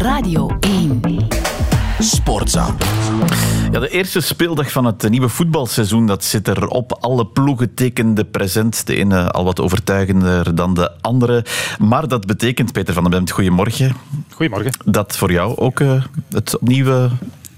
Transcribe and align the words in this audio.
Radio 0.00 0.56
1. 0.60 1.00
Sportza. 1.98 2.74
Ja, 3.72 3.78
de 3.78 3.88
eerste 3.88 4.20
speeldag 4.20 4.72
van 4.72 4.84
het 4.84 5.10
nieuwe 5.10 5.28
voetbalseizoen 5.28 6.06
dat 6.06 6.24
zit 6.24 6.48
erop. 6.48 6.92
Alle 6.92 7.26
ploegen 7.26 7.74
tekenden 7.74 8.30
present. 8.30 8.86
De 8.86 8.96
ene 8.96 9.30
al 9.30 9.44
wat 9.44 9.60
overtuigender 9.60 10.54
dan 10.54 10.74
de 10.74 10.90
andere. 11.00 11.44
Maar 11.78 12.08
dat 12.08 12.26
betekent, 12.26 12.72
Peter 12.72 12.94
van 12.94 13.02
den 13.02 13.12
Bemt, 13.12 13.30
goedemorgen. 13.30 13.96
Goedemorgen. 14.30 14.72
Dat 14.84 15.16
voor 15.16 15.32
jou 15.32 15.56
ook 15.56 15.80
uh, 15.80 16.02
het 16.30 16.58
opnieuw 16.58 17.08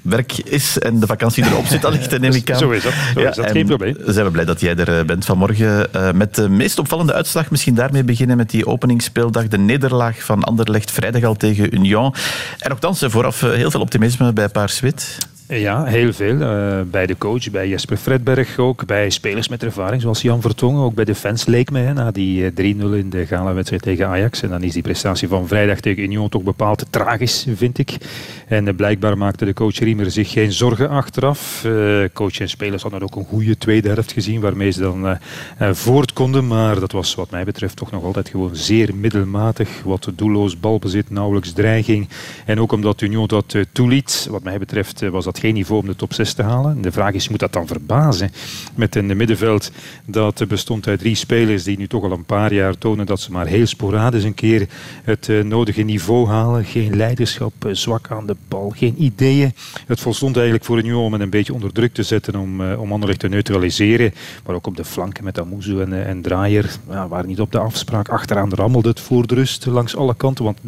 werk 0.02 0.38
is 0.38 0.78
en 0.78 1.00
de 1.00 1.06
vakantie 1.06 1.44
erop 1.44 1.66
zit, 1.66 1.84
allicht, 1.84 2.18
neem 2.20 2.32
ik 2.32 2.50
aan. 2.50 2.58
Zo 2.58 2.70
is 2.70 2.82
dat, 2.82 2.92
zo 3.14 3.20
is 3.20 3.36
dat. 3.36 3.50
geen 3.50 3.66
probleem. 3.66 3.96
Zijn 4.06 4.26
we 4.26 4.30
blij 4.32 4.44
dat 4.44 4.60
jij 4.60 4.76
er 4.76 5.04
bent 5.04 5.24
vanmorgen. 5.24 5.86
Uh, 5.96 6.12
met 6.12 6.34
de 6.34 6.48
meest 6.48 6.78
opvallende 6.78 7.12
uitslag, 7.12 7.50
misschien 7.50 7.74
daarmee 7.74 8.04
beginnen 8.04 8.36
met 8.36 8.50
die 8.50 8.66
openingsspeeldag, 8.66 9.48
de 9.48 9.58
nederlaag 9.58 10.22
van 10.24 10.44
Anderlecht 10.44 10.90
vrijdag 10.90 11.22
al 11.22 11.36
tegen 11.36 11.74
Union. 11.74 12.14
En 12.58 12.70
nogthans, 12.70 13.02
vooraf 13.06 13.40
heel 13.40 13.70
veel 13.70 13.80
optimisme 13.80 14.32
bij 14.32 14.48
Paars-Wit. 14.48 15.18
Ja, 15.54 15.84
heel 15.84 16.12
veel. 16.12 16.34
Uh, 16.34 16.80
bij 16.90 17.06
de 17.06 17.18
coach, 17.18 17.50
bij 17.50 17.68
Jesper 17.68 17.96
Fredberg 17.96 18.58
ook. 18.58 18.86
Bij 18.86 19.10
spelers 19.10 19.48
met 19.48 19.62
ervaring, 19.62 20.02
zoals 20.02 20.22
Jan 20.22 20.40
Vertongen. 20.40 20.82
Ook 20.82 20.94
bij 20.94 21.04
de 21.04 21.14
fans 21.14 21.46
leek 21.46 21.70
mij, 21.70 21.92
na 21.92 22.10
die 22.10 22.50
3-0 22.50 22.54
in 22.56 23.10
de 23.10 23.26
gala-wedstrijd 23.26 23.82
tegen 23.82 24.06
Ajax. 24.06 24.42
En 24.42 24.48
dan 24.48 24.62
is 24.62 24.72
die 24.72 24.82
prestatie 24.82 25.28
van 25.28 25.48
vrijdag 25.48 25.80
tegen 25.80 26.02
Union 26.02 26.28
toch 26.28 26.42
bepaald 26.42 26.86
tragisch, 26.90 27.46
vind 27.54 27.78
ik. 27.78 27.96
En 28.46 28.66
uh, 28.66 28.74
blijkbaar 28.74 29.18
maakte 29.18 29.44
de 29.44 29.52
coach 29.52 29.78
Riemer 29.78 30.10
zich 30.10 30.30
geen 30.30 30.52
zorgen 30.52 30.88
achteraf. 30.88 31.66
Coach 32.12 32.40
en 32.40 32.48
spelers 32.48 32.82
hadden 32.82 33.02
ook 33.02 33.16
een 33.16 33.24
goede 33.24 33.58
tweede 33.58 33.88
helft 33.88 34.12
gezien, 34.12 34.40
waarmee 34.40 34.70
ze 34.70 34.80
dan 34.80 35.18
voort 35.58 36.12
konden. 36.12 36.46
Maar 36.46 36.80
dat 36.80 36.92
was 36.92 37.14
wat 37.14 37.30
mij 37.30 37.44
betreft 37.44 37.76
toch 37.76 37.90
nog 37.90 38.04
altijd 38.04 38.28
gewoon 38.28 38.56
zeer 38.56 38.94
middelmatig. 38.94 39.68
Wat 39.84 40.08
doelloos 40.14 40.60
balbezit, 40.60 41.10
nauwelijks 41.10 41.52
dreiging. 41.52 42.08
En 42.44 42.60
ook 42.60 42.72
omdat 42.72 43.00
Union 43.00 43.26
dat 43.26 43.56
toeliet, 43.72 44.26
wat 44.30 44.42
mij 44.42 44.58
betreft 44.58 45.00
was 45.00 45.24
dat 45.24 45.40
geen 45.42 45.54
niveau 45.54 45.80
om 45.80 45.86
de 45.86 45.96
top 45.96 46.12
6 46.12 46.32
te 46.32 46.42
halen. 46.42 46.82
De 46.82 46.92
vraag 46.92 47.12
is, 47.12 47.28
moet 47.28 47.38
dat 47.38 47.52
dan 47.52 47.66
verbazen 47.66 48.30
met 48.74 48.96
een 48.96 49.16
middenveld 49.16 49.70
dat 50.04 50.48
bestond 50.48 50.86
uit 50.86 50.98
drie 50.98 51.14
spelers 51.14 51.64
die 51.64 51.78
nu 51.78 51.86
toch 51.86 52.04
al 52.04 52.12
een 52.12 52.24
paar 52.24 52.52
jaar 52.52 52.78
tonen 52.78 53.06
dat 53.06 53.20
ze 53.20 53.32
maar 53.32 53.46
heel 53.46 53.66
sporadisch 53.66 54.24
een 54.24 54.34
keer 54.34 54.68
het 55.04 55.28
uh, 55.28 55.44
nodige 55.44 55.82
niveau 55.82 56.28
halen. 56.28 56.64
Geen 56.64 56.96
leiderschap, 56.96 57.52
uh, 57.66 57.74
zwak 57.74 58.10
aan 58.10 58.26
de 58.26 58.36
bal, 58.48 58.72
geen 58.76 58.94
ideeën. 58.98 59.52
Het 59.86 60.00
volstond 60.00 60.34
eigenlijk 60.34 60.64
voor 60.64 60.78
Union 60.78 61.04
om 61.04 61.12
het 61.12 61.22
een 61.22 61.30
beetje 61.30 61.54
onder 61.54 61.72
druk 61.72 61.92
te 61.92 62.02
zetten 62.02 62.36
om, 62.36 62.60
uh, 62.60 62.80
om 62.80 62.92
Anderlecht 62.92 63.20
te 63.20 63.28
neutraliseren. 63.28 64.14
Maar 64.46 64.54
ook 64.54 64.66
op 64.66 64.76
de 64.76 64.84
flanken 64.84 65.24
met 65.24 65.40
Amuzu 65.40 65.80
en, 65.80 66.06
en 66.06 66.22
Draaier 66.22 66.70
ja, 66.90 67.08
waren 67.08 67.28
niet 67.28 67.40
op 67.40 67.52
de 67.52 67.58
afspraak. 67.58 68.08
Achteraan 68.08 68.54
rammelde 68.54 68.88
het 68.88 69.00
voor 69.00 69.26
de 69.26 69.34
rust 69.34 69.66
langs 69.66 69.96
alle 69.96 70.14
kanten, 70.14 70.44
want 70.44 70.58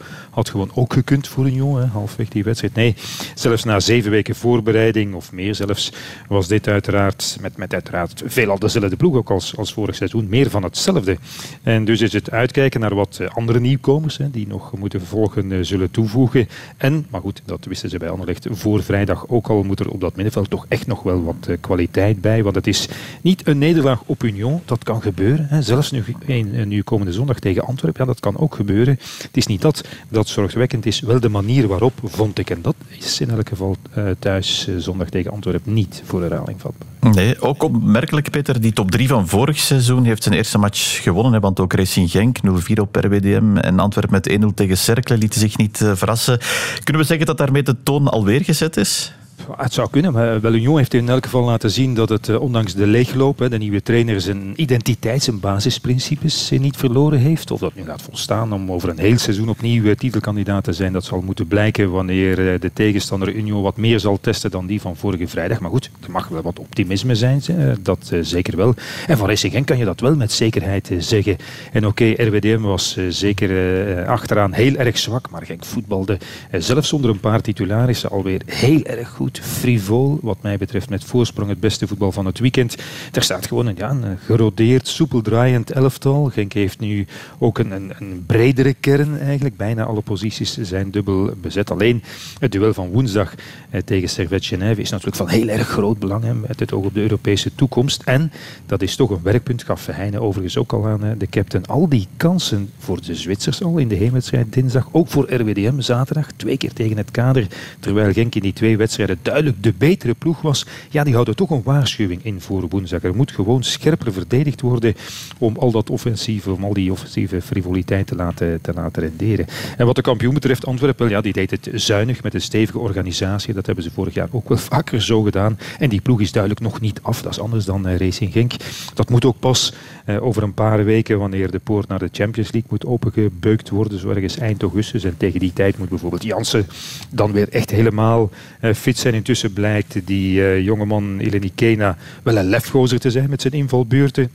3-0 0.00 0.04
had 0.30 0.48
gewoon 0.48 0.70
ook 0.74 0.92
gekund 0.92 1.28
voor 1.28 1.46
Union, 1.46 1.80
hè, 1.80 1.86
halfweg 1.86 2.28
die 2.28 2.44
wedstrijd. 2.44 2.74
Nee, 2.74 2.94
zelfs 3.34 3.64
na 3.64 3.80
zeven 3.80 4.10
weken 4.14 4.34
voorbereiding, 4.34 5.14
of 5.14 5.32
meer 5.32 5.54
zelfs, 5.54 5.92
was 6.28 6.48
dit 6.48 6.68
uiteraard, 6.68 7.38
met, 7.40 7.56
met 7.56 7.72
uiteraard 7.72 8.22
veelal 8.26 8.58
dezelfde 8.58 8.96
ploeg 8.96 9.16
ook 9.16 9.30
als, 9.30 9.56
als 9.56 9.72
vorig 9.72 9.94
seizoen, 9.94 10.26
meer 10.28 10.50
van 10.50 10.62
hetzelfde. 10.62 11.16
En 11.62 11.84
dus 11.84 12.00
is 12.00 12.12
het 12.12 12.30
uitkijken 12.30 12.80
naar 12.80 12.94
wat 12.94 13.18
eh, 13.20 13.28
andere 13.28 13.60
nieuwkomers, 13.60 14.16
hè, 14.16 14.30
die 14.30 14.46
nog 14.46 14.76
moeten 14.78 15.00
volgen, 15.00 15.50
uh, 15.50 15.58
zullen 15.62 15.90
toevoegen. 15.90 16.48
En, 16.76 17.06
maar 17.10 17.20
goed, 17.20 17.42
dat 17.44 17.64
wisten 17.64 17.90
ze 17.90 17.98
bij 17.98 18.08
Anderlecht 18.08 18.46
voor 18.50 18.82
vrijdag 18.82 19.28
ook 19.28 19.48
al, 19.48 19.62
moet 19.62 19.80
er 19.80 19.88
op 19.88 20.00
dat 20.00 20.14
middenveld 20.16 20.50
toch 20.50 20.66
echt 20.68 20.86
nog 20.86 21.02
wel 21.02 21.24
wat 21.24 21.46
uh, 21.48 21.56
kwaliteit 21.60 22.20
bij. 22.20 22.42
Want 22.42 22.54
het 22.54 22.66
is 22.66 22.88
niet 23.20 23.46
een 23.46 23.58
nederlaag 23.58 24.02
op 24.06 24.22
Union, 24.22 24.60
dat 24.64 24.84
kan 24.84 25.02
gebeuren. 25.02 25.46
Hè. 25.48 25.62
Zelfs 25.62 25.90
nu, 25.90 26.04
een, 26.26 26.68
nu 26.68 26.82
komende 26.82 27.12
zondag 27.12 27.38
tegen 27.38 27.64
Antwerpen, 27.64 28.00
ja, 28.00 28.06
dat 28.06 28.20
kan 28.20 28.38
ook 28.38 28.54
gebeuren. 28.54 28.98
Het 29.22 29.36
is 29.36 29.46
niet 29.46 29.60
dat 29.60 29.84
dat 30.08 30.28
zorgwekkend 30.28 30.86
is, 30.86 31.00
wel 31.00 31.20
de 31.20 31.28
manier 31.28 31.66
waarop, 31.66 31.92
vond 32.02 32.38
ik. 32.38 32.50
En 32.50 32.62
dat 32.62 32.74
is 32.88 33.20
in 33.20 33.30
elk 33.30 33.48
geval 33.48 33.76
thuis 34.18 34.68
zondag 34.78 35.08
tegen 35.08 35.30
Antwerpen 35.30 35.72
niet 35.72 36.02
voor 36.04 36.22
herhaling 36.22 36.60
vatbaar. 36.60 37.12
Nee, 37.12 37.40
ook 37.40 37.62
opmerkelijk, 37.62 38.30
Peter. 38.30 38.60
Die 38.60 38.72
top 38.72 38.90
3 38.90 39.08
van 39.08 39.28
vorig 39.28 39.58
seizoen 39.58 40.04
heeft 40.04 40.22
zijn 40.22 40.34
eerste 40.34 40.58
match 40.58 41.02
gewonnen. 41.02 41.40
Want 41.40 41.60
ook 41.60 41.72
Racing 41.72 42.10
Genk 42.10 42.38
0-4 42.38 42.80
op 42.80 42.96
RWDM 42.96 43.56
en 43.56 43.78
Antwerpen 43.78 44.12
met 44.12 44.40
1-0 44.42 44.54
tegen 44.54 44.78
Cercle 44.78 45.16
lieten 45.16 45.40
zich 45.40 45.56
niet 45.56 45.80
uh, 45.80 45.92
verrassen. 45.94 46.38
Kunnen 46.84 47.02
we 47.02 47.08
zeggen 47.08 47.26
dat 47.26 47.38
daarmee 47.38 47.62
de 47.62 47.76
toon 47.82 48.08
alweer 48.08 48.44
gezet 48.44 48.76
is? 48.76 49.12
Het 49.56 49.72
zou 49.72 49.90
kunnen, 49.90 50.12
maar 50.12 50.40
wel 50.40 50.54
Union 50.54 50.76
heeft 50.76 50.94
in 50.94 51.08
elk 51.08 51.24
geval 51.24 51.44
laten 51.44 51.70
zien 51.70 51.94
dat 51.94 52.08
het 52.08 52.38
ondanks 52.38 52.74
de 52.74 52.86
leegloop, 52.86 53.46
de 53.50 53.58
nieuwe 53.58 53.82
trainer 53.82 54.20
zijn 54.20 54.52
identiteit, 54.56 55.22
zijn 55.22 55.40
basisprincipes 55.40 56.50
niet 56.50 56.76
verloren 56.76 57.18
heeft. 57.18 57.50
Of 57.50 57.60
dat 57.60 57.74
nu 57.74 57.84
gaat 57.84 58.02
volstaan 58.02 58.52
om 58.52 58.72
over 58.72 58.88
een 58.88 58.98
heel 58.98 59.18
seizoen 59.18 59.48
opnieuw 59.48 59.94
titelkandidaat 59.94 60.64
te 60.64 60.72
zijn, 60.72 60.92
dat 60.92 61.04
zal 61.04 61.20
moeten 61.20 61.46
blijken 61.46 61.90
wanneer 61.90 62.60
de 62.60 62.70
tegenstander 62.72 63.34
Union 63.34 63.62
wat 63.62 63.76
meer 63.76 64.00
zal 64.00 64.18
testen 64.20 64.50
dan 64.50 64.66
die 64.66 64.80
van 64.80 64.96
vorige 64.96 65.28
vrijdag. 65.28 65.60
Maar 65.60 65.70
goed, 65.70 65.90
er 66.04 66.10
mag 66.10 66.28
wel 66.28 66.42
wat 66.42 66.58
optimisme 66.58 67.14
zijn, 67.14 67.42
dat 67.82 68.12
zeker 68.20 68.56
wel. 68.56 68.74
En 69.06 69.16
van 69.16 69.28
Racing 69.28 69.64
kan 69.64 69.78
je 69.78 69.84
dat 69.84 70.00
wel 70.00 70.16
met 70.16 70.32
zekerheid 70.32 70.90
zeggen. 70.98 71.36
En 71.72 71.86
oké, 71.86 72.04
RWDM 72.04 72.60
was 72.60 72.98
zeker 73.08 74.06
achteraan 74.06 74.52
heel 74.52 74.74
erg 74.74 74.98
zwak, 74.98 75.30
maar 75.30 75.42
Genk 75.46 75.64
voetbalde 75.64 76.18
zelfs 76.58 76.88
zonder 76.88 77.10
een 77.10 77.20
paar 77.20 77.40
titularissen 77.40 78.10
alweer 78.10 78.40
heel 78.46 78.82
erg 78.82 79.08
goed 79.08 79.23
goed, 79.24 79.40
frivol, 79.40 80.18
wat 80.22 80.42
mij 80.42 80.56
betreft 80.56 80.90
met 80.90 81.04
voorsprong 81.04 81.48
het 81.48 81.60
beste 81.60 81.86
voetbal 81.86 82.12
van 82.12 82.26
het 82.26 82.38
weekend. 82.38 82.76
Er 83.12 83.22
staat 83.22 83.46
gewoon 83.46 83.66
een, 83.66 83.74
ja, 83.76 83.90
een 83.90 84.18
gerodeerd, 84.18 84.88
soepel 84.88 85.22
draaiend 85.22 85.70
elftal. 85.70 86.24
Genk 86.24 86.52
heeft 86.52 86.80
nu 86.80 87.06
ook 87.38 87.58
een, 87.58 87.70
een, 87.70 87.92
een, 87.98 88.24
bredere 88.26 88.74
kern 88.74 89.18
eigenlijk. 89.18 89.56
Bijna 89.56 89.84
alle 89.84 90.00
posities 90.00 90.56
zijn 90.56 90.90
dubbel 90.90 91.34
bezet. 91.40 91.70
Alleen 91.70 92.02
het 92.38 92.52
duel 92.52 92.74
van 92.74 92.88
woensdag 92.88 93.34
eh, 93.70 93.80
tegen 93.80 94.08
Servet 94.08 94.46
Genève 94.46 94.80
is 94.80 94.90
natuurlijk 94.90 95.16
van 95.16 95.28
heel 95.28 95.48
erg 95.48 95.68
groot 95.68 95.98
belang 95.98 96.24
hè, 96.24 96.34
met 96.34 96.60
het 96.60 96.72
oog 96.72 96.84
op 96.84 96.94
de 96.94 97.00
Europese 97.00 97.54
toekomst. 97.54 98.02
En 98.02 98.32
dat 98.66 98.82
is 98.82 98.96
toch 98.96 99.10
een 99.10 99.22
werkpunt, 99.22 99.62
gaf 99.62 99.80
Verheijnen 99.80 100.20
overigens 100.20 100.58
ook 100.58 100.72
al 100.72 100.86
aan 100.86 101.14
de 101.18 101.28
captain. 101.28 101.66
Al 101.66 101.88
die 101.88 102.06
kansen 102.16 102.70
voor 102.78 103.02
de 103.02 103.14
Zwitsers 103.14 103.62
al 103.62 103.78
in 103.78 103.88
de 103.88 103.94
heenwedstrijd 103.94 104.52
dinsdag, 104.52 104.88
ook 104.92 105.08
voor 105.08 105.34
RWDM 105.34 105.80
zaterdag, 105.80 106.32
twee 106.36 106.56
keer 106.56 106.72
tegen 106.72 106.96
het 106.96 107.10
kader, 107.10 107.46
terwijl 107.80 108.12
Genk 108.12 108.34
in 108.34 108.42
die 108.42 108.52
twee 108.52 108.76
wedstrijden 108.76 109.13
duidelijk 109.22 109.62
de 109.62 109.72
betere 109.78 110.14
ploeg 110.14 110.40
was, 110.40 110.66
ja, 110.90 111.04
die 111.04 111.12
houden 111.12 111.36
toch 111.36 111.50
een 111.50 111.62
waarschuwing 111.62 112.24
in 112.24 112.40
voor 112.40 112.68
woensdag. 112.68 113.02
Er 113.02 113.16
moet 113.16 113.32
gewoon 113.32 113.62
scherper 113.62 114.12
verdedigd 114.12 114.60
worden 114.60 114.94
om 115.38 115.56
al 115.56 115.70
dat 115.70 115.90
offensieve, 115.90 116.52
om 116.52 116.64
al 116.64 116.72
die 116.72 116.92
offensieve 116.92 117.42
frivoliteit 117.42 118.06
te 118.06 118.14
laten, 118.14 118.60
te 118.60 118.72
laten 118.72 119.02
renderen. 119.02 119.46
En 119.76 119.86
wat 119.86 119.96
de 119.96 120.02
kampioen 120.02 120.34
betreft, 120.34 120.66
Antwerpen, 120.66 121.08
ja, 121.08 121.20
die 121.20 121.32
deed 121.32 121.50
het 121.50 121.68
zuinig 121.72 122.22
met 122.22 122.34
een 122.34 122.40
stevige 122.40 122.78
organisatie. 122.78 123.54
Dat 123.54 123.66
hebben 123.66 123.84
ze 123.84 123.90
vorig 123.90 124.14
jaar 124.14 124.28
ook 124.30 124.48
wel 124.48 124.58
vaker 124.58 125.02
zo 125.02 125.22
gedaan. 125.22 125.58
En 125.78 125.88
die 125.88 126.00
ploeg 126.00 126.20
is 126.20 126.32
duidelijk 126.32 126.62
nog 126.62 126.80
niet 126.80 127.02
af. 127.02 127.22
Dat 127.22 127.32
is 127.32 127.40
anders 127.40 127.64
dan 127.64 127.88
uh, 127.88 127.96
Racing 127.96 128.32
Genk. 128.32 128.52
Dat 128.94 129.10
moet 129.10 129.24
ook 129.24 129.38
pas 129.38 129.72
uh, 130.06 130.24
over 130.24 130.42
een 130.42 130.54
paar 130.54 130.84
weken, 130.84 131.18
wanneer 131.18 131.50
de 131.50 131.58
poort 131.58 131.88
naar 131.88 131.98
de 131.98 132.08
Champions 132.12 132.52
League 132.52 132.70
moet 132.70 132.86
opengebeukt 132.86 133.68
worden, 133.68 133.98
zo 133.98 134.08
ergens 134.08 134.38
eind 134.38 134.62
augustus. 134.62 135.04
En 135.04 135.16
tegen 135.16 135.40
die 135.40 135.52
tijd 135.52 135.78
moet 135.78 135.88
bijvoorbeeld 135.88 136.24
Jansen 136.24 136.66
dan 137.10 137.32
weer 137.32 137.48
echt 137.48 137.70
helemaal 137.70 138.30
uh, 138.60 138.74
fit 138.74 138.98
zijn. 139.04 139.16
Intussen 139.16 139.52
blijkt 139.52 140.06
die 140.06 140.38
uh, 140.38 140.64
jongeman 140.64 141.18
Eleni 141.18 141.52
Kena 141.54 141.96
wel 142.22 142.36
een 142.36 142.48
lefgozer 142.48 143.00
te 143.00 143.10
zijn 143.10 143.30
met 143.30 143.42
zijn 143.42 143.52
invalbuurten. 143.52 144.30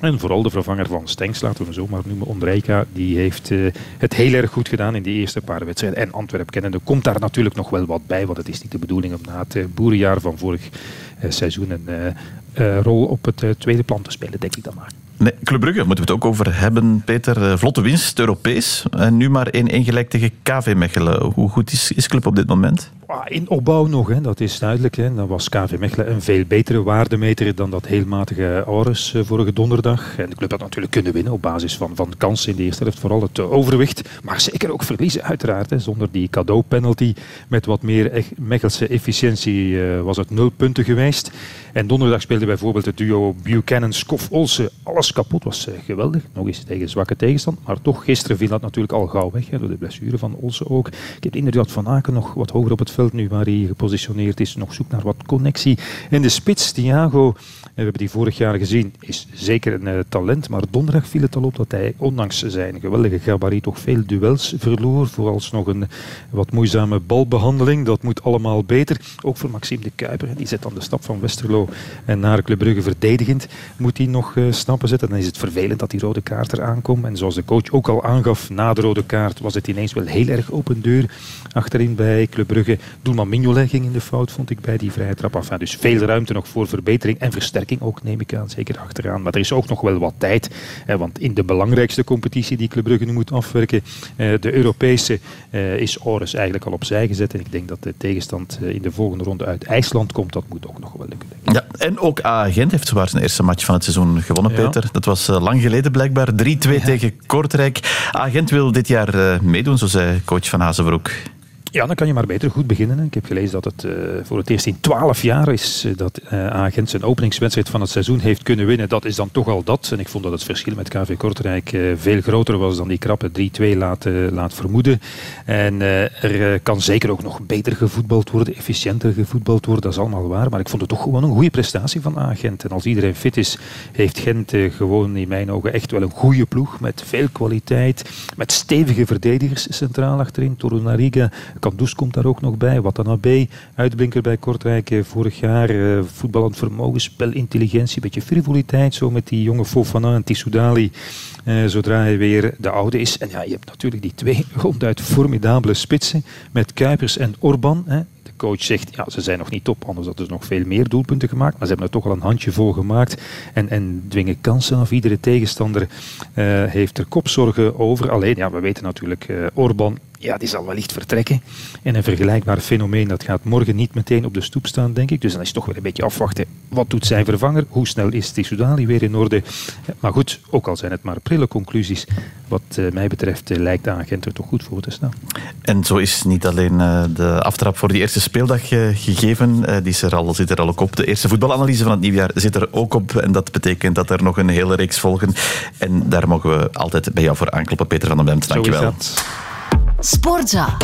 En 0.00 0.18
vooral 0.18 0.42
de 0.42 0.50
vervanger 0.50 0.86
van 0.86 1.08
Stenks, 1.08 1.40
laten 1.40 1.58
we 1.58 1.64
hem 1.64 1.72
zo 1.72 1.86
maar 1.90 2.02
noemen, 2.04 2.26
Ondrejka, 2.26 2.84
die 2.92 3.16
heeft 3.16 3.50
uh, 3.50 3.72
het 3.98 4.14
heel 4.14 4.32
erg 4.32 4.50
goed 4.50 4.68
gedaan 4.68 4.94
in 4.94 5.02
die 5.02 5.14
eerste 5.14 5.40
paar 5.40 5.64
wedstrijden. 5.64 5.98
En 5.98 6.12
Antwerpen 6.12 6.52
kennende 6.52 6.78
komt 6.84 7.04
daar 7.04 7.20
natuurlijk 7.20 7.56
nog 7.56 7.70
wel 7.70 7.86
wat 7.86 8.06
bij, 8.06 8.26
want 8.26 8.38
het 8.38 8.48
is 8.48 8.62
niet 8.62 8.72
de 8.72 8.78
bedoeling 8.78 9.14
om 9.14 9.20
na 9.26 9.38
het 9.38 9.54
uh, 9.54 9.64
boerenjaar 9.74 10.20
van 10.20 10.38
vorig 10.38 10.68
seizoen 11.28 11.70
een 11.70 12.82
rol 12.82 13.04
op 13.04 13.24
het 13.24 13.44
tweede 13.58 13.82
plan 13.82 14.02
te 14.02 14.10
spelen, 14.10 14.40
denk 14.40 14.56
ik 14.56 14.64
dan 14.64 14.74
maar. 14.76 14.90
Nee, 15.16 15.32
Club 15.44 15.60
Brugge 15.60 15.84
moeten 15.84 16.04
we 16.04 16.12
het 16.12 16.22
ook 16.22 16.30
over 16.30 16.60
hebben, 16.60 17.02
Peter. 17.04 17.58
Vlotte 17.58 17.80
winst, 17.80 18.18
Europees. 18.18 18.84
En 18.90 19.16
nu 19.16 19.30
maar 19.30 19.46
1-1 19.46 19.50
gelijk 19.60 20.10
tegen 20.10 20.30
KV 20.42 20.74
Mechelen. 20.76 21.22
Hoe 21.22 21.48
goed 21.48 21.72
is, 21.72 21.92
is 21.92 22.08
Club 22.08 22.26
op 22.26 22.36
dit 22.36 22.46
moment? 22.46 22.90
In 23.28 23.48
opbouw 23.48 23.86
nog, 23.86 24.08
hè. 24.08 24.20
dat 24.20 24.40
is 24.40 24.58
duidelijk. 24.58 24.96
Hè. 24.96 25.14
Dan 25.14 25.26
was 25.26 25.48
KV 25.48 25.76
Mechelen 25.78 26.10
een 26.10 26.22
veel 26.22 26.44
betere 26.44 26.82
waardemeter 26.82 27.54
dan 27.54 27.70
dat 27.70 27.86
heel 27.86 28.04
matige 28.06 28.62
Aures 28.66 29.14
vorige 29.22 29.52
donderdag. 29.52 30.18
En 30.18 30.30
de 30.30 30.36
club 30.36 30.50
had 30.50 30.60
natuurlijk 30.60 30.92
kunnen 30.92 31.12
winnen 31.12 31.32
op 31.32 31.42
basis 31.42 31.76
van, 31.76 31.90
van 31.94 32.12
kansen 32.18 32.50
in 32.50 32.56
de 32.56 32.62
eerste 32.62 32.82
helft. 32.82 32.98
Vooral 32.98 33.22
het 33.22 33.40
overwicht. 33.40 34.08
Maar 34.22 34.40
zeker 34.40 34.72
ook 34.72 34.82
verliezen, 34.82 35.22
uiteraard. 35.22 35.70
Hè. 35.70 35.78
Zonder 35.78 36.08
die 36.10 36.28
cadeaupenalty 36.28 37.14
met 37.48 37.66
wat 37.66 37.82
meer 37.82 38.24
Mechelse 38.36 38.88
efficiëntie 38.88 39.68
uh, 39.68 40.00
was 40.00 40.16
het 40.16 40.30
nul 40.30 40.50
punten 40.50 40.84
geweest. 40.84 41.30
En 41.72 41.86
donderdag 41.86 42.20
speelde 42.20 42.46
bijvoorbeeld 42.46 42.84
het 42.84 42.96
duo 42.96 43.34
Buchanan-Skoff-Olsen. 43.42 44.70
Alles 44.82 45.12
kapot, 45.12 45.44
was 45.44 45.68
geweldig. 45.84 46.22
Nog 46.32 46.46
eens 46.46 46.62
tegen 46.62 46.88
zwakke 46.88 47.16
tegenstand. 47.16 47.58
Maar 47.66 47.80
toch, 47.82 48.04
gisteren 48.04 48.36
viel 48.36 48.48
dat 48.48 48.60
natuurlijk 48.60 48.92
al 48.92 49.06
gauw 49.06 49.30
weg. 49.30 49.50
Hè, 49.50 49.58
door 49.58 49.68
de 49.68 49.74
blessure 49.74 50.18
van 50.18 50.36
Olsen 50.40 50.70
ook. 50.70 50.88
Ik 51.20 51.34
heb 51.34 51.52
dat 51.52 51.72
Van 51.72 51.88
Aken 51.88 52.12
nog 52.12 52.34
wat 52.34 52.50
hoger 52.50 52.72
op 52.72 52.78
het 52.78 52.90
middenveld, 52.96 53.12
nu 53.12 53.28
waar 53.36 53.44
hij 53.44 53.64
gepositioneerd 53.66 54.40
is, 54.40 54.56
nog 54.56 54.74
zoekt 54.74 54.90
naar 54.90 55.02
wat 55.02 55.16
connectie. 55.26 55.78
In 56.10 56.22
de 56.22 56.28
spits, 56.28 56.72
Thiago, 56.72 57.32
we 57.62 57.82
hebben 57.82 57.98
die 57.98 58.10
vorig 58.10 58.36
jaar 58.36 58.58
gezien, 58.58 58.94
is 59.00 59.26
zeker 59.32 59.72
een 59.72 59.86
uh, 59.86 59.98
talent, 60.08 60.48
maar 60.48 60.62
donderdag 60.70 61.06
viel 61.06 61.22
het 61.22 61.36
al 61.36 61.42
op 61.42 61.56
dat 61.56 61.70
hij, 61.70 61.94
ondanks 61.96 62.42
zijn 62.42 62.80
geweldige 62.80 63.18
gabarit, 63.18 63.62
toch 63.62 63.78
veel 63.78 64.02
duels 64.06 64.54
verloor. 64.58 65.06
Vooralsnog 65.06 65.66
een 65.66 65.88
wat 66.30 66.52
moeizame 66.52 67.00
balbehandeling, 67.00 67.86
dat 67.86 68.02
moet 68.02 68.22
allemaal 68.22 68.64
beter. 68.64 69.00
Ook 69.22 69.36
voor 69.36 69.50
Maxime 69.50 69.82
de 69.82 69.92
Kuiper, 69.94 70.28
die 70.36 70.46
zet 70.46 70.62
dan 70.62 70.74
de 70.74 70.80
stap 70.80 71.04
van 71.04 71.20
Westerlo 71.20 71.68
en 72.04 72.20
naar 72.20 72.42
Club 72.42 72.58
Brugge 72.58 72.82
verdedigend, 72.82 73.46
moet 73.76 73.98
hij 73.98 74.06
nog 74.06 74.34
uh, 74.34 74.52
stappen 74.52 74.88
zetten. 74.88 75.08
Dan 75.08 75.18
is 75.18 75.26
het 75.26 75.38
vervelend 75.38 75.78
dat 75.78 75.90
die 75.90 76.00
rode 76.00 76.20
kaart 76.20 76.52
eraan 76.52 76.82
komt. 76.82 77.04
En 77.04 77.16
zoals 77.16 77.34
de 77.34 77.44
coach 77.44 77.70
ook 77.70 77.88
al 77.88 78.04
aangaf, 78.04 78.50
na 78.50 78.72
de 78.72 78.80
rode 78.80 79.04
kaart 79.04 79.40
was 79.40 79.54
het 79.54 79.68
ineens 79.68 79.92
wel 79.92 80.06
heel 80.06 80.28
erg 80.28 80.52
open 80.52 80.82
deur 80.82 81.10
achterin 81.52 81.94
bij 81.94 82.26
Club 82.26 82.46
Brugge. 82.46 82.78
Doelman 83.02 83.28
Mignolet 83.28 83.70
ging 83.70 83.84
in 83.84 83.92
de 83.92 84.00
fout, 84.00 84.32
vond 84.32 84.50
ik, 84.50 84.60
bij 84.60 84.76
die 84.76 84.92
vrije 84.92 85.14
trap. 85.14 85.34
Enfin, 85.34 85.58
dus 85.58 85.76
veel 85.76 85.98
ruimte 85.98 86.32
nog 86.32 86.48
voor 86.48 86.68
verbetering 86.68 87.18
en 87.18 87.32
versterking 87.32 87.80
ook, 87.80 88.02
neem 88.02 88.20
ik 88.20 88.34
aan, 88.34 88.50
zeker 88.50 88.78
achteraan. 88.78 89.22
Maar 89.22 89.32
er 89.32 89.40
is 89.40 89.52
ook 89.52 89.68
nog 89.68 89.80
wel 89.80 89.98
wat 89.98 90.14
tijd, 90.18 90.50
hè, 90.84 90.98
want 90.98 91.18
in 91.18 91.34
de 91.34 91.44
belangrijkste 91.44 92.04
competitie 92.04 92.56
die 92.56 92.68
Club 92.68 92.84
Brugge 92.84 93.04
nu 93.04 93.12
moet 93.12 93.32
afwerken, 93.32 93.82
eh, 94.16 94.32
de 94.40 94.52
Europese, 94.52 95.20
eh, 95.50 95.76
is 95.76 95.98
Ores 95.98 96.34
eigenlijk 96.34 96.64
al 96.64 96.72
opzij 96.72 97.06
gezet. 97.06 97.34
En 97.34 97.40
ik 97.40 97.52
denk 97.52 97.68
dat 97.68 97.82
de 97.82 97.94
tegenstand 97.96 98.58
eh, 98.62 98.74
in 98.74 98.82
de 98.82 98.92
volgende 98.92 99.24
ronde 99.24 99.44
uit 99.44 99.64
IJsland 99.64 100.12
komt. 100.12 100.32
Dat 100.32 100.44
moet 100.48 100.66
ook 100.66 100.78
nog 100.78 100.92
wel 100.92 101.06
lukken. 101.08 101.28
Ja, 101.52 101.64
en 101.78 101.98
ook 101.98 102.24
A-agent 102.24 102.70
heeft 102.70 102.88
zwaar 102.88 103.08
zijn 103.08 103.22
eerste 103.22 103.42
match 103.42 103.64
van 103.64 103.74
het 103.74 103.84
seizoen 103.84 104.22
gewonnen, 104.22 104.52
Peter. 104.52 104.88
Dat 104.92 105.04
was 105.04 105.26
lang 105.26 105.62
geleden 105.62 105.92
blijkbaar. 105.92 106.34
3-2 106.34 106.80
tegen 106.80 107.12
Kortrijk. 107.26 108.08
Agent 108.12 108.50
wil 108.50 108.72
dit 108.72 108.88
jaar 108.88 109.38
meedoen, 109.42 109.78
zo 109.78 109.86
zei 109.86 110.20
coach 110.24 110.48
van 110.48 110.60
Hazenbroek. 110.60 111.10
Ja, 111.76 111.86
dan 111.86 111.94
kan 111.94 112.06
je 112.06 112.12
maar 112.12 112.26
beter 112.26 112.50
goed 112.50 112.66
beginnen. 112.66 112.98
Ik 112.98 113.14
heb 113.14 113.24
gelezen 113.24 113.60
dat 113.60 113.64
het 113.64 113.84
uh, 113.84 113.92
voor 114.22 114.38
het 114.38 114.50
eerst 114.50 114.66
in 114.66 114.80
twaalf 114.80 115.22
jaar 115.22 115.52
is 115.52 115.84
uh, 115.84 115.96
dat 115.96 116.20
uh, 116.32 116.46
Agent 116.46 116.90
zijn 116.90 117.02
openingswedstrijd 117.02 117.68
van 117.68 117.80
het 117.80 117.90
seizoen 117.90 118.18
heeft 118.18 118.42
kunnen 118.42 118.66
winnen. 118.66 118.88
Dat 118.88 119.04
is 119.04 119.16
dan 119.16 119.30
toch 119.30 119.48
al 119.48 119.62
dat. 119.64 119.88
En 119.92 120.00
ik 120.00 120.08
vond 120.08 120.24
dat 120.24 120.32
het 120.32 120.42
verschil 120.42 120.74
met 120.74 120.88
KV 120.88 121.16
Kortrijk 121.16 121.78
veel 121.96 122.20
groter 122.20 122.58
was 122.58 122.76
dan 122.76 122.88
die 122.88 122.98
krappe 122.98 123.30
3-2 123.74 123.76
laat, 123.76 124.04
laat 124.30 124.54
vermoeden. 124.54 125.00
En 125.44 125.80
er 125.80 126.60
kan 126.60 126.80
zeker 126.80 127.10
ook 127.10 127.22
nog 127.22 127.40
beter 127.40 127.76
gevoetbald 127.76 128.30
worden, 128.30 128.54
efficiënter 128.54 129.12
gevoetbald 129.12 129.66
worden. 129.66 129.82
Dat 129.82 129.92
is 129.92 129.98
allemaal 129.98 130.28
waar. 130.28 130.50
Maar 130.50 130.60
ik 130.60 130.68
vond 130.68 130.80
het 130.80 130.90
toch 130.90 131.02
gewoon 131.02 131.24
een 131.24 131.32
goede 131.32 131.50
prestatie 131.50 132.00
van 132.00 132.18
Agent. 132.18 132.64
En 132.64 132.70
als 132.70 132.84
iedereen 132.84 133.14
fit 133.14 133.36
is, 133.36 133.58
heeft 133.92 134.18
Gent 134.18 134.52
gewoon 134.76 135.16
in 135.16 135.28
mijn 135.28 135.52
ogen 135.52 135.72
echt 135.72 135.90
wel 135.90 136.02
een 136.02 136.10
goede 136.10 136.46
ploeg. 136.46 136.80
Met 136.80 137.02
veel 137.06 137.28
kwaliteit, 137.32 138.10
met 138.36 138.52
stevige 138.52 139.06
verdedigers 139.06 139.66
centraal 139.70 140.18
achterin. 140.18 140.56
Torunariga 140.56 141.30
Kandus 141.66 141.94
komt 141.94 142.14
daar 142.14 142.24
ook 142.24 142.40
nog 142.40 142.56
bij. 142.56 142.80
Watanabe, 142.80 143.48
uitblinker 143.74 144.22
bij 144.22 144.36
Kortrijk 144.36 144.90
eh, 144.90 145.02
vorig 145.04 145.40
jaar. 145.40 145.70
Uh, 145.70 146.02
voetballend 146.04 146.56
vermogen, 146.56 147.00
spelintelligentie, 147.00 148.00
beetje 148.00 148.22
frivoliteit. 148.22 148.94
Zo 148.94 149.10
met 149.10 149.28
die 149.28 149.42
jonge 149.42 149.64
Fofana 149.64 150.14
en 150.14 150.24
Tissoudali. 150.24 150.90
Uh, 151.44 151.66
zodra 151.66 151.98
hij 151.98 152.18
weer 152.18 152.54
de 152.58 152.70
oude 152.70 152.98
is. 153.00 153.18
En 153.18 153.28
ja, 153.30 153.42
je 153.42 153.50
hebt 153.50 153.66
natuurlijk 153.66 154.02
die 154.02 154.14
twee 154.14 154.44
ronduit 154.62 155.00
formidabele 155.00 155.74
spitsen. 155.74 156.24
Met 156.52 156.72
Kuipers 156.72 157.18
en 157.18 157.34
Orban. 157.38 157.84
Hè 157.86 158.00
coach 158.36 158.62
zegt, 158.62 158.96
ja, 158.96 159.04
ze 159.08 159.20
zijn 159.20 159.38
nog 159.38 159.50
niet 159.50 159.64
top, 159.64 159.84
anders 159.86 160.06
hadden 160.06 160.26
ze 160.26 160.32
nog 160.32 160.44
veel 160.44 160.64
meer 160.66 160.88
doelpunten 160.88 161.28
gemaakt. 161.28 161.58
Maar 161.58 161.66
ze 161.66 161.74
hebben 161.74 161.86
er 161.86 161.92
toch 161.92 162.04
al 162.04 162.12
een 162.12 162.20
handje 162.20 162.52
vol 162.52 162.72
gemaakt 162.72 163.22
en, 163.52 163.68
en 163.68 164.04
dwingen 164.08 164.40
kansen 164.40 164.76
af. 164.76 164.90
Iedere 164.90 165.20
tegenstander 165.20 165.88
heeft 166.68 166.98
er 166.98 167.06
kopzorgen 167.06 167.78
over. 167.78 168.10
Alleen, 168.10 168.36
ja, 168.36 168.50
we 168.50 168.60
weten 168.60 168.84
natuurlijk, 168.84 169.26
Orban 169.54 169.98
ja, 170.26 170.36
die 170.36 170.48
zal 170.48 170.66
wellicht 170.66 170.92
vertrekken. 170.92 171.42
En 171.82 171.94
een 171.94 172.02
vergelijkbaar 172.02 172.60
fenomeen, 172.60 173.08
dat 173.08 173.22
gaat 173.22 173.44
morgen 173.44 173.76
niet 173.76 173.94
meteen 173.94 174.24
op 174.24 174.34
de 174.34 174.40
stoep 174.40 174.66
staan, 174.66 174.92
denk 174.92 175.10
ik. 175.10 175.20
Dus 175.20 175.32
dan 175.32 175.40
is 175.40 175.46
het 175.46 175.56
toch 175.56 175.66
weer 175.66 175.76
een 175.76 175.82
beetje 175.82 176.02
afwachten. 176.02 176.44
Wat 176.68 176.90
doet 176.90 177.06
zijn 177.06 177.24
vervanger? 177.24 177.64
Hoe 177.68 177.86
snel 177.86 178.08
is 178.08 178.30
Tissoudali 178.30 178.86
weer 178.86 179.02
in 179.02 179.14
orde? 179.14 179.42
Maar 180.00 180.12
goed, 180.12 180.40
ook 180.50 180.68
al 180.68 180.76
zijn 180.76 180.90
het 180.90 181.02
maar 181.02 181.20
prille 181.20 181.48
conclusies, 181.48 182.06
wat 182.48 182.62
uh, 182.78 182.92
mij 182.92 183.08
betreft 183.08 183.50
uh, 183.50 183.58
lijkt 183.58 183.84
de 183.84 183.90
agent 183.90 184.24
er 184.24 184.32
toch 184.32 184.46
goed 184.46 184.62
voor 184.62 184.80
te 184.80 184.90
staan. 184.90 185.12
En 185.62 185.84
zo 185.84 185.96
is 185.96 186.22
niet 186.22 186.46
alleen 186.46 186.72
uh, 186.72 187.04
de 187.14 187.42
aftrap 187.42 187.76
voor 187.76 187.88
die 187.88 188.00
eerste 188.00 188.20
speeldag 188.20 188.68
gegeven, 188.68 189.60
die 189.82 189.92
is 189.92 190.02
er 190.02 190.16
al, 190.16 190.34
zit 190.34 190.50
er 190.50 190.60
al 190.60 190.68
ook 190.68 190.80
op. 190.80 190.96
De 190.96 191.06
eerste 191.06 191.28
voetbalanalyse 191.28 191.82
van 191.82 191.92
het 191.92 192.00
nieuwjaar 192.00 192.30
zit 192.34 192.54
er 192.54 192.68
ook 192.70 192.94
op. 192.94 193.16
En 193.16 193.32
dat 193.32 193.52
betekent 193.52 193.94
dat 193.94 194.10
er 194.10 194.22
nog 194.22 194.38
een 194.38 194.48
hele 194.48 194.74
reeks 194.74 194.98
volgen. 194.98 195.34
En 195.78 196.08
daar 196.08 196.28
mogen 196.28 196.58
we 196.58 196.72
altijd 196.72 197.14
bij 197.14 197.22
jou 197.22 197.36
voor 197.36 197.50
aankloppen, 197.50 197.86
Peter 197.86 198.08
van 198.08 198.16
den 198.16 198.26
Bemt. 198.26 198.48
Dankjewel. 198.48 198.94
Sportza. 200.00 200.76